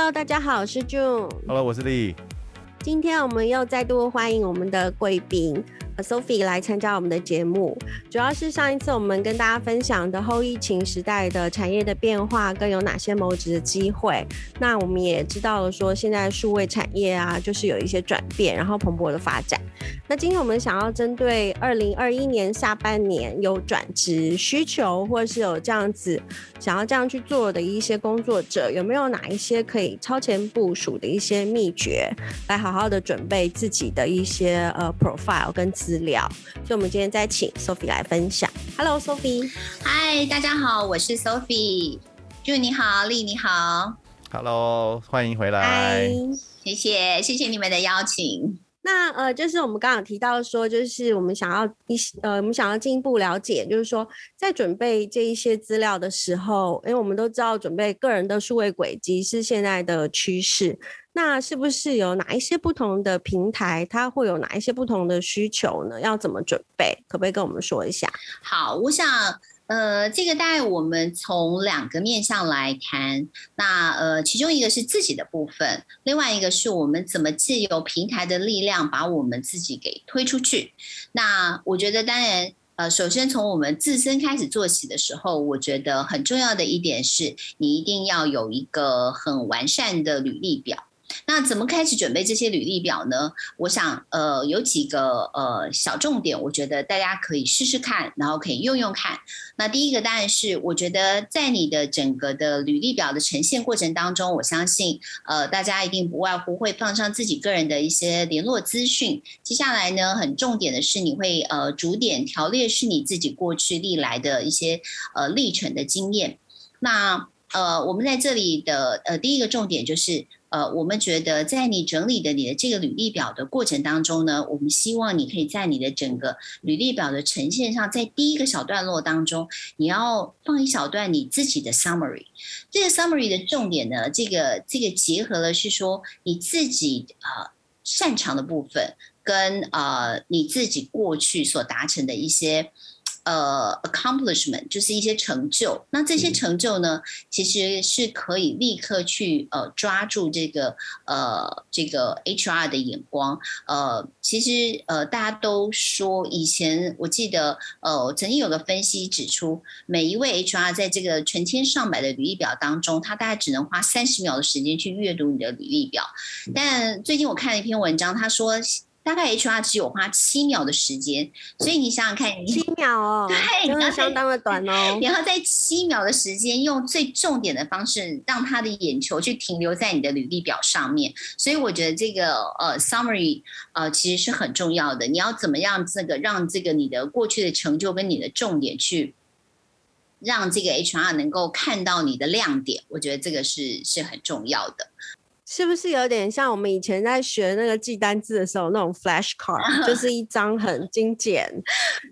[0.00, 1.28] Hello，大家好，我是 June。
[1.46, 2.16] Hello，我是丽。
[2.78, 5.62] 今天我们又再度欢迎我们的贵宾。
[6.02, 7.76] Sophie 来参加我们的节目，
[8.10, 14.26] 主要是上一次我们跟大家分享的后疫情时代的产业的变化，跟有哪些谋职的机会。
[14.58, 19.60] 那我们也知道了说，现在数位产业啊，就是有一些转变，然后蓬勃的发展。
[20.08, 26.20] 那今天我们想要针对二零二一年下半年有转职需求，或是有这样子
[26.58, 32.10] 想要这样去做的一些工作者，有没有哪一些可以超前部署的一些秘诀，
[32.48, 36.26] 来好好的准备自己的一些呃 profile 跟料，
[36.66, 38.50] 所以我们今天再请 Sophie 来分享。
[38.78, 39.50] Hello，Sophie。
[39.82, 41.98] 嗨，大家好，我是 Sophie。
[42.44, 43.94] June 你好，丽你好。
[44.32, 46.08] Hello，欢迎回来。
[46.64, 48.58] 谢谢，谢谢你们的邀请。
[48.82, 60.78] 那呃，就是我们刚刚提到说，就是我们想要一些呃，我们想要进一步了解，就是说在准备这一些资料的时候，因为我们都知道准备个人的数位轨迹是现在的趋势。
[61.12, 66.00] 那是不是有哪一些不同的平台，它会有哪一些不同的需求呢？
[66.00, 66.96] 要怎么准备？
[67.08, 68.08] 可不可以跟我们说一下？
[68.42, 69.04] 好，我想，
[69.70, 73.28] 呃，这个大概我们从两个面向来谈。
[73.54, 80.72] 那呃，其中一个是自己的部分，另外一个是我们怎么借由平台的力量把我们自己给推出去。
[81.12, 90.89] 那我觉得，当然，呃，首先从我们自身开始做起的时候，我觉得很重要的一点是你一定要有一个很完善的履历表。
[91.26, 93.32] 那怎么开始准备这些履历表呢？
[93.56, 99.18] 我想，呃，有几个呃小重点，我觉得大家可以试试看，然后可以用用看。
[99.56, 109.22] 那第一个当然是，我觉得在你的整个的履历表的呈现过程当中，我相信，呃，大家一定不外乎会放上自己个人的一些联络资讯。
[109.42, 114.80] 接下来呢，很重点的是，你会呃逐点条列是你自己过去历来的一些
[115.14, 116.38] 呃历程的经验。
[116.78, 120.26] 那呃，我们在这里的呃第一个重点就是。
[120.50, 132.26] 呃，我们觉得在你整理的你的这个履历表的过程当中呢，我们希望你可以在你的整个履历表的呈现上，在第一个小段落当中，你要放一小段你自己的 summary。
[132.70, 137.50] 这个 summary 的重点呢，这个这个结合了是说你自己呃
[137.84, 142.70] 擅长的部分，跟呃你自己过去所达成的一些。
[143.24, 145.84] 呃，accomplishment 就是一些成就。
[145.90, 153.38] 那这些成就呢，其实是可以立刻去呃抓住这个呃这个 HR 的眼光。
[153.66, 166.04] 呃，其实呃大家都说，以前我记得呃曾经有个分析指出，每一位 HR 在这个成千上百的履历表当中，他大概只能花三十秒的时间去阅读你的履历表。
[166.54, 168.54] 但最近我看了一篇文章，他说。
[169.02, 174.98] 大概 HR 只有花七秒的时间，所以你想想看，七秒哦， 对，真的相当的短哦。
[175.00, 181.12] 然后在七秒的时间，用最重点的方式，让他的眼球去停留在你的履历表上面。
[181.38, 185.06] 所以我觉得这个呃 summary 呃其实是很重要的。
[185.06, 189.14] 你要怎么样这个让这个你的过去的成就跟你的重点去
[190.20, 194.90] 让这个 HR 能够看到你的亮点，我觉得这个是是很重要的。
[195.52, 201.50] 是不是有点像我们以前在学那个记单字的时候那种 flash card， 就是一张很精简，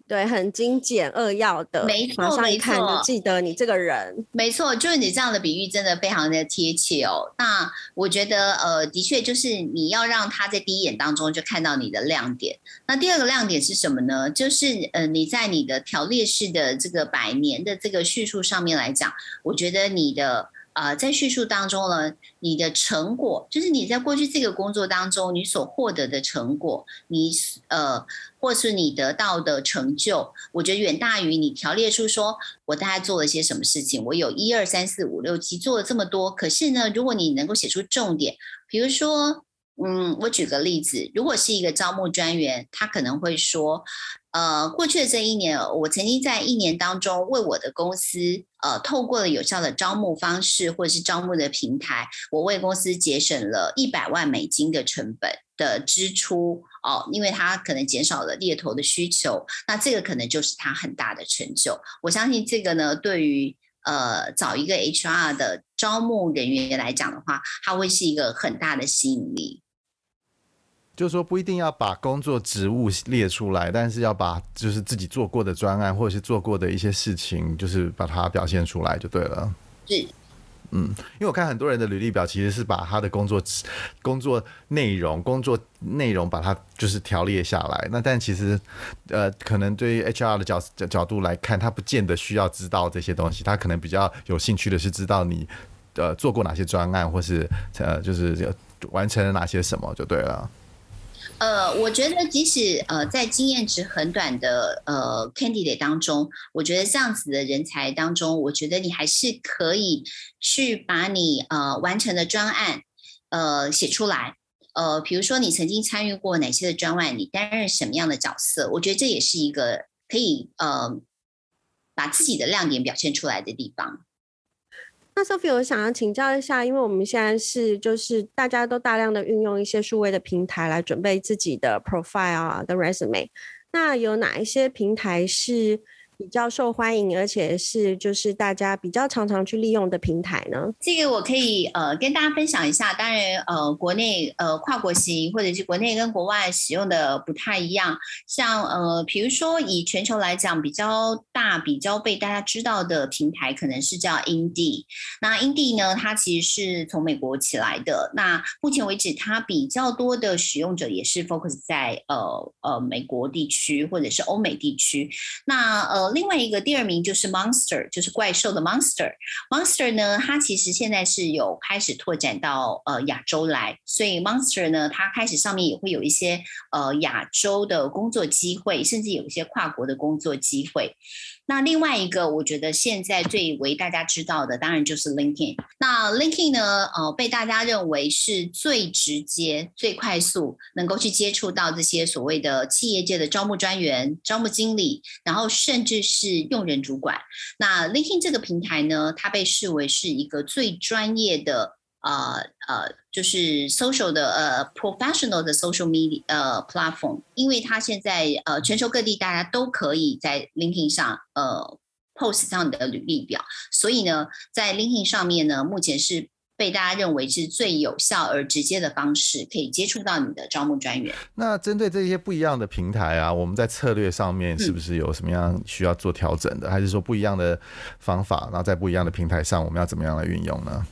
[0.08, 4.26] 对，很精简扼要的，没错，马上一看就记得你这个人。
[4.32, 7.32] 没错，就是你这样的比喻真的非常的贴切哦。
[7.38, 12.58] 那我觉得呃，的确就是你要让他在第一眼当中就看到你的亮点。
[12.88, 14.28] 那第二个亮点是什么呢？
[14.28, 19.12] 就是呃，你在你的条列式的这个百年的这个叙述上面来讲，
[19.44, 20.48] 我觉得你的。
[20.80, 27.32] 呃，在叙述当中呢，你的成果就是你在过去这个工作当中你所获得的成果，你
[27.66, 28.06] 呃，
[28.38, 36.30] 或是你得到的成就，我觉得远大于你条列出说我大概做了些什么事情，我有一二三四五六七做了这么多。
[36.30, 38.36] 可是呢，如果你能够写出重点，
[38.68, 39.44] 比如说，
[39.84, 43.82] 嗯，我举个例子，如果是一个招募专员，他可能会说。
[44.32, 48.18] 呃，过去的这一年，我曾经在一年当中为我的公司，
[48.62, 61.80] 呃，透过了有效的招募方式或者是招募的平台，我为公司节省了一百万美金的成本的支出哦，因为他可能减少了猎头的需求，那这个可能就是他很大的成就。
[62.02, 69.62] 我相信这个呢，对于呃找一个 HR 的招募人员来讲的话，它会是一个很大的吸引力。
[70.98, 79.54] 就是说，不一定要把工作职务列出来，但是要把就是自己做过的专案或者是做过的一些事情，就是把它表现出来就对了。
[79.86, 80.08] 是，
[80.72, 83.40] 嗯，因为我看很多人的履历表其实是把他的工作
[84.02, 87.88] 工作内容、工作内容把它就是条列下来。
[87.92, 88.60] 那但其实，
[89.06, 90.60] 呃，可能对于 HR 的角
[90.90, 95.46] 角度来看，他不见得需要知道这些东西，他可能比较有兴趣的是知道你。
[95.94, 97.48] 呃做过哪些专案，或是
[97.78, 98.54] 呃就是
[98.92, 100.48] 完成了哪些什么就对了。
[101.38, 110.02] 呃，我觉得即使呃在经验值很短的呃 candidate 当中，我觉得这样子的人才当中，我觉得你还是可以
[110.40, 112.82] 去把你呃完成的专案
[113.30, 114.34] 呃写出来。
[114.74, 121.00] 呃，比如说你曾经参与过哪些的专案，你担任什么样的角色，我觉得这也是一个可以呃
[121.94, 124.04] 把自己的亮点表现出来的地方。
[125.18, 133.26] 那 Sophie，我想要请教一下，因为我们现在是就是大家都大量的运用一些数位的平台来准备自己的 profile 啊跟 resume，
[133.72, 135.80] 那有哪一些平台是
[136.18, 140.58] 比较受欢迎，而且是就是大家比较常常去利用的平台呢？
[140.80, 142.92] 这个我可以呃跟大家分享一下。
[142.92, 147.96] 当然呃国内呃跨国型或者是国内跟国外使用的不太一样。
[148.26, 154.86] 像呃比如说以全球来讲比较大比较被大家知道的平台可能是叫 Indeed。
[155.22, 158.10] 那 Indeed 呢，它其实是从美国起来的。
[158.16, 165.08] 那目前为止它比较多的使用者也是 focus 在呃呃美国地区或者是欧美地区。
[165.46, 166.07] 那呃。
[166.12, 169.12] 另外一个第二名就是 Monster，就是怪兽的 Monster。
[169.50, 180.96] Monster 呢，它其实现在是有开始拓展到呃亚洲来，所以 Monster 呢，它开始上面也会有一些呃亚洲的工作机会，甚至有一些跨国的工作机会。
[181.48, 185.56] 那另外一个，我觉得现在最为大家知道的，当然就是 LinkedIn。
[185.80, 197.16] 那 LinkedIn 呢，呃，被大家认为是最直接、最快速能够去接触到这些所谓的企业界的招募专员、招募经理，然后甚至是用人主管。
[197.58, 201.77] 那 LinkedIn 这个平台呢，它被视为是一个最专业的。
[202.00, 202.36] 呃
[202.68, 211.78] 呃，就是 social 的呃 professional 的 social media 呃 platform，因为它现在呃全球各地大家都可以在 LinkedIn 上呃
[212.14, 221.14] post 上你的履历表，所以呢，在 LinkedIn 上面呢，目前是被大家认为是最有效而直接的方式，可以接触到你的招募专员。
[221.36, 227.60] 那针对这些不一样的平台啊，我们在策略上面是不是有什么样需要做调整的，嗯、还是说不一样的
[228.00, 230.84] 方法，然后在不一样的平台上，我们要怎么样来运用呢？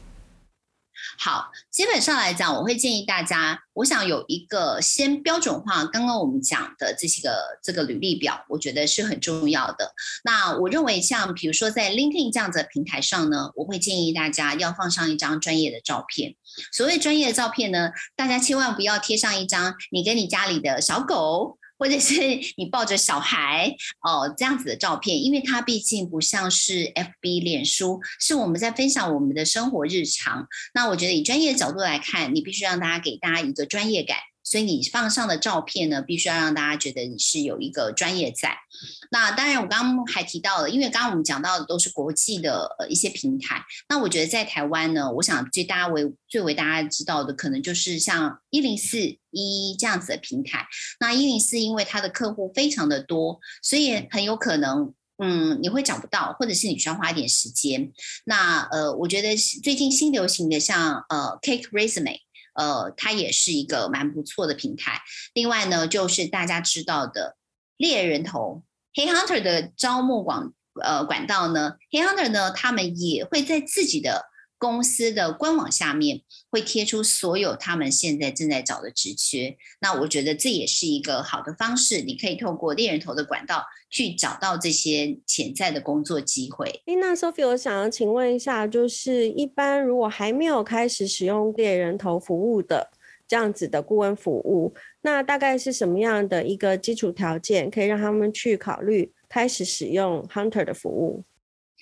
[1.19, 9.93] 好，基本上来讲，我会建议大家，我想有一个先标准化刚刚我们讲的这些个这个履历表，我觉得是很重要的。
[10.25, 16.35] 那我认为，像比如说在 LinkedIn 这样子的平台上呢，我会建议大家要放上一张专业的照片。
[16.73, 21.59] 所谓专业的照片呢，大家千万不要贴上一张你跟你家里的小狗。
[21.79, 22.15] 或者是
[22.57, 30.47] 你抱着小孩哦，这样子的照片，因为它毕竟不像是 FB 脸书，是我们在分享我们的生活日常。
[30.75, 34.17] 那我觉得以专业的角度来看，你必须让大家给大家一个专业感。
[34.47, 38.57] 所以你放上的照片呢，必须要让大家觉得你是有一个专业在。
[39.11, 43.61] 那当然，我刚刚还提到了，因为刚刚我们讲到的都是国际的呃一些平台。
[43.89, 49.01] 那我觉得在台湾呢，我想最大家为最为大家知道的，可能就是像一零四
[49.33, 50.65] 一这样子的平台。
[51.01, 57.91] 那一零四因为它的客户非常的多，所以很有可能嗯你会找不到，或者是你需要花一点时间。
[58.25, 62.21] 那呃，我觉得最近新流行的像呃 Cake Resume。
[62.57, 65.01] 呃，它也是一个蛮不错的平台。
[65.35, 67.37] 另外呢，就是大家知道的
[67.77, 68.65] 猎人头
[68.95, 74.27] HeyHunter 的招募广呃管道呢，HeyHunter 呢，他们也会在自己的。
[74.59, 86.83] 公司的官网下面会贴出所有他们现在正在找的职缺，那我觉得这也是一个好的方式，你可以透过猎人头的管道去找到这些潜在的工作机会。
[86.87, 92.91] 诶，那 Sophie，我想要请问一下，就是一般如果还没有开始使用猎人头服务的
[93.29, 101.25] 这样子的顾问服务，那大概是什么样的一个基础条件，可以让他们去考虑开始使用 Hunter 的服务？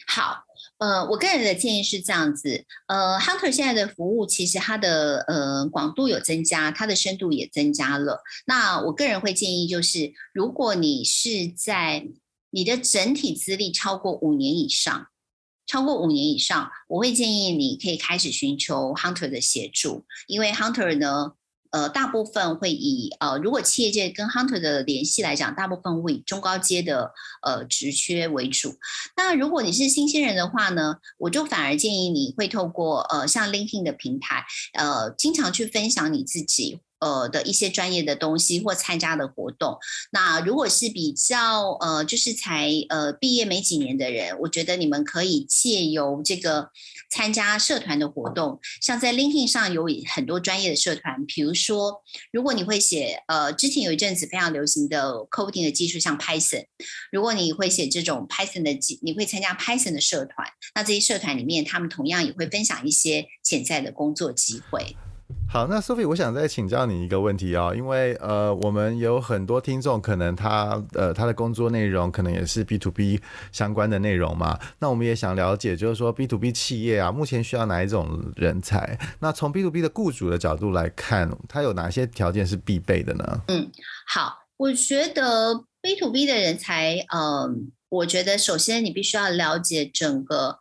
[0.09, 0.45] 好。
[0.79, 8.23] 呃，我个人的建议是这样子，呃，Hunter 现在的服务其实它的呃广度有增加，它的深度也增加了。
[8.47, 12.07] 那我个人会建议就是，如果你是在
[12.51, 15.07] 你的整体资历超过五年以上，
[15.67, 21.35] 超过五年以上，我会建议你可以开始寻求 Hunter 的协助，因为 Hunter 呢。
[21.75, 27.11] 呃，大部分会以呃，如果企业界跟 Hunter 的联系来讲，大部分会以中高阶的
[27.43, 28.77] 呃职缺为主。
[29.17, 36.79] 那如果你是新鲜人的话呢，我就反而建议你会透过呃像 LinkedIn 的平台，呃，经常去分享你自己。
[37.05, 39.77] 呃的一些专业的东西或参加的活动。
[40.11, 46.71] 那如果是比较呃就是才呃毕业没几年的人，我觉得你们可以借由这个
[47.11, 56.65] 参加社团的活动，像在 LinkedIn 上有很多专业的社团，比如说如果你会写呃之前有一阵子非常流行的 coding 的技术，像 Python，
[57.13, 64.97] 如果你会写这种 Python 的技，你会参加 Python 的社团，那这些社团里面他们同样也会分享一些潜在的工作机会。
[65.49, 73.21] 好，那 Sophie，我想再请教你一个问题哦，因为呃，我们有很多听众，可能他呃他的工作内容可能也是 B to B
[73.53, 74.59] 相关的内容嘛。
[74.81, 78.99] 那我们也想了解，就是说 B to B 企业啊，目前需要哪一种人才？
[79.21, 83.43] 那从 B to B 的雇主的角度来看，他有哪些条件是必备的呢？
[83.49, 83.71] 嗯，
[84.07, 90.59] 好，我觉得 B to B 的人才，嗯、我觉得首先你必须要了解整个。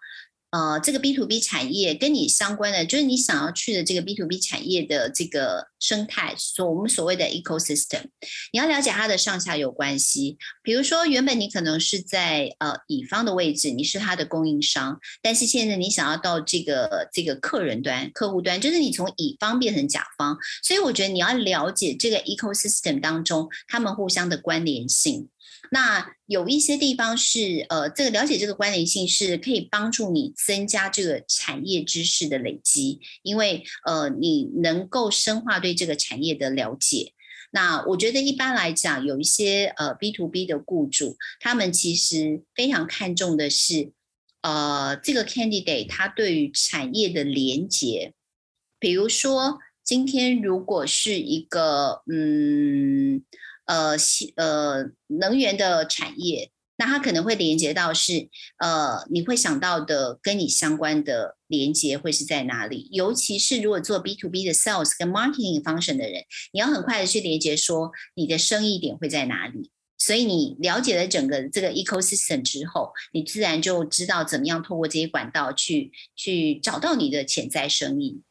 [0.53, 8.03] 呃，这个 B to B 产业跟你相关的，就是你想要去的这个 B to B 产业的这个生态，所我们所谓的 ecosystem，
[8.51, 10.37] 你要了解它的上下游关系。
[10.61, 25.29] 比如说，原本你可能是在呃乙方的位置，你是他的供应商，但是现在你想要到这个这个客人端、客户端，就是你从乙方变成甲方，所以我觉得你要了解这个 ecosystem 当中他们互相的关联性。
[25.73, 37.13] 那有一些地方是，呃，这个了解这个关联性是可以帮助你增加这个产业知识的累积，因为呃，你能够深化对这个产业的了解。
[37.49, 43.93] 那我觉得一般来讲，有一些呃 B to B 的雇主，他们其实非常看重的是，
[44.41, 48.13] 呃，这个 candidate 他对于产业的连接，
[48.77, 53.23] 比如说今天如果是一个嗯。
[53.73, 53.97] 呃，
[54.35, 62.87] 呃，能源的产业，那它可能会连接到是，呃，你会想到的跟你相关的连接会是在哪里？
[62.91, 69.71] 尤其是如果做 B to B 的 sales 跟 marketing function 的人，你要很快的去连接说你的生意点会在哪里。
[69.97, 78.21] 所以你了解了整个这个 ecosystem 之后，你自然就知道怎么样透过这些管道去去找到你的潜在生意。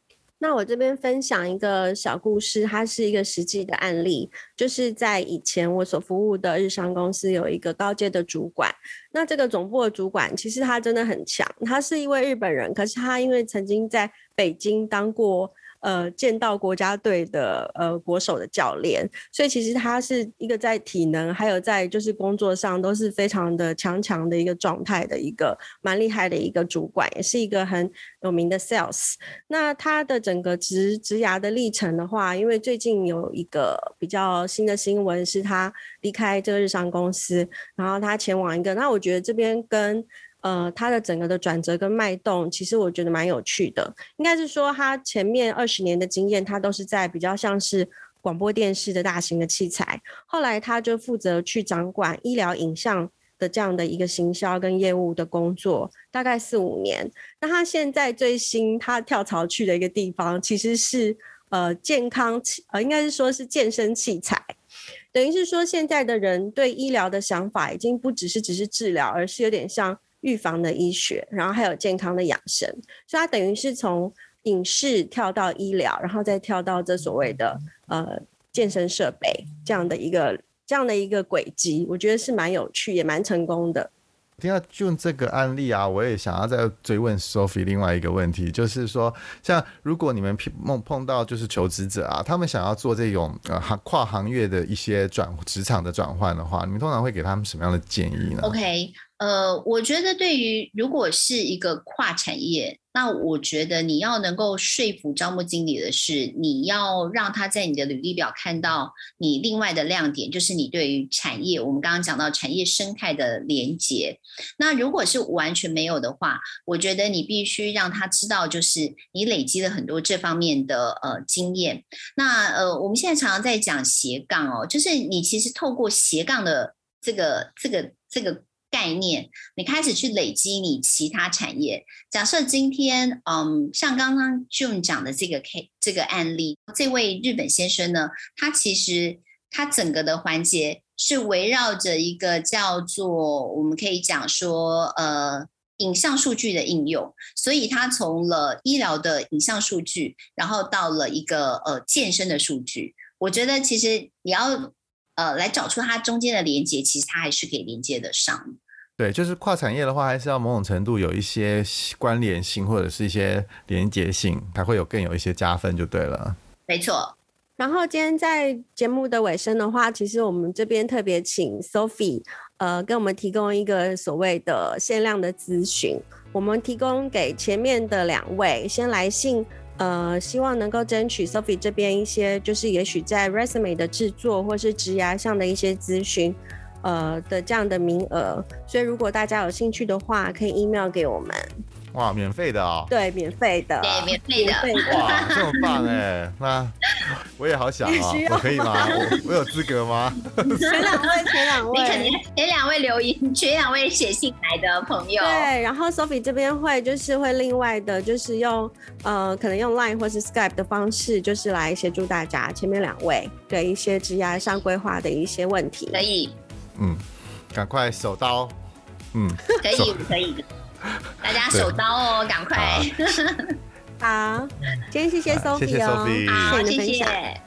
[0.43, 8.69] 那我这边分享一个小故事，它是一个实际的案例，就是在以前我所服务的日商公司有一个高阶的主管，
[9.13, 15.53] 那这个总部的主管其实他真的很强，他是一位日本人，可是他因为曾经在北京当过。
[15.83, 27.91] 呃，剑道国家队的呃国手的教练，所以其实他是一个在体能还有在就是工作上都是非常的强强的一个状态的一个蛮厉害的一个主管，也是一个很
[28.23, 29.15] 有名的 sales。
[29.49, 35.73] 那他的整个职职涯的历程的话，因为最近有一个比较新的新闻是他
[36.03, 40.05] 离开这个日商公司，然后他前往一个，那我觉得这边跟。
[40.43, 43.95] 呃，他的整个的转折跟脉动，其实我觉得蛮有趣的。
[44.17, 47.89] 应该是说，他前面二十年的经验，他都是在比较像是
[48.21, 50.01] 广播电视的大型的器材。
[50.27, 53.09] 后来，他就负责去掌管医疗影像
[53.39, 57.09] 的这样的一个行销跟业务的工作，大概四五年。
[57.41, 61.17] 那他现在最新他跳槽去的一个地方，其实是
[61.51, 64.37] 呃健康器，呃应该是说是健身器材。
[65.13, 69.97] 等于是说，现在的人对医疗的想法，已经不只是只是治疗，而是有点像。
[70.23, 72.69] 预防的医学，然后还有健康的养生，
[73.07, 74.13] 所以它等于是从
[74.45, 80.37] 影视跳到医疗，然后再跳到这所谓的呃健身设备这样的一个
[80.67, 83.91] 这样的一个轨迹，我觉得是蛮有趣也蛮成功的。
[84.39, 98.93] 听到就这个案例啊，我也想要再追问 Sophie 另外一个问题，就是说，像如果你们碰碰到就是求职者啊，他们想要做这种呃行跨行业的一些转职场的转换的话，你们通常会给他们什么样的建议呢？OK。
[99.23, 114.19] 呃，我觉得对于如果是一个跨产业，那我觉得你要能够说服招募经理的是，你要让他在你的履历表看到你另外的亮点，就是你对于产业，我们刚刚讲到产业生态的连接。
[114.59, 121.85] 那如果是完全没有的话，我觉得你必须让他知道，就是你累积了很多这方面的呃经验。
[122.17, 128.43] 那呃，我们现在常常在讲斜杠哦，就是你其实透过斜杠的这个这个这个。
[128.73, 131.85] 概念，你开始去累积你其他产业。
[132.11, 147.15] 假设今天，嗯，像刚刚 June 讲的这个 K 这个案例，这位日本先生呢，他其实他整个的环节是围绕着一个叫做我们可以讲说，呃，影像数据的应用。
[147.37, 152.95] 所以他从了医疗的影像数据，然后到了一个呃健身的数据。
[153.19, 154.73] 我觉得其实你要
[155.15, 158.57] 呃来找出它中间的连接，其实它还是可以连接得上。
[158.97, 161.65] 对，就是跨产业的话，还是要某种程度有一些
[161.99, 166.37] 关联性或者是一些连结性，才会有更有一些加分就对了。
[166.67, 167.17] 没错。
[167.57, 172.23] 然后今天在节目的尾声的话，其实我们这边特别请 Sophie，
[172.57, 176.01] 呃，给我们提供一个所谓的限量的咨询。
[176.33, 179.45] 我们提供给前面的两位先来信，
[179.77, 186.35] 呃，希望能够争取 Sophie 这边一些，就是也许在 resume 的制作或是职涯上的一些咨询，
[186.83, 188.45] 呃的这样的名额。
[188.67, 191.35] 所以如果大家有兴趣的话，可以 email 给我们。
[191.95, 192.87] 哇，免费的啊、哦！
[192.89, 194.97] 对，免费的，对，免费的。
[194.97, 196.27] 哇， 这么棒哎！
[196.41, 196.67] 那
[197.37, 198.89] 我也好想啊，我可以吗？
[198.89, 200.11] 我我有资格吗？
[200.59, 205.23] 前两位，前两位，你肯定前两位留言，前两位写信来的朋友。
[205.23, 208.71] 对，然后 Sophie 这边会就是会另外的，就是用
[209.03, 212.51] 呃，可能用 Line 或是 Skype 的方式，就是来协助大家。
[212.53, 216.35] 前面两位对一些职涯上规划的一些问题，可以。
[216.83, 216.97] 嗯，
[217.55, 218.49] 赶快手刀。
[219.15, 219.31] 嗯，
[219.63, 220.45] 可以，可以。
[221.23, 222.83] 大家手刀哦，赶快！
[224.01, 224.49] 好，
[224.91, 227.41] 今天谢谢 Sophie 哦，谢谢 Sophie，好，谢谢。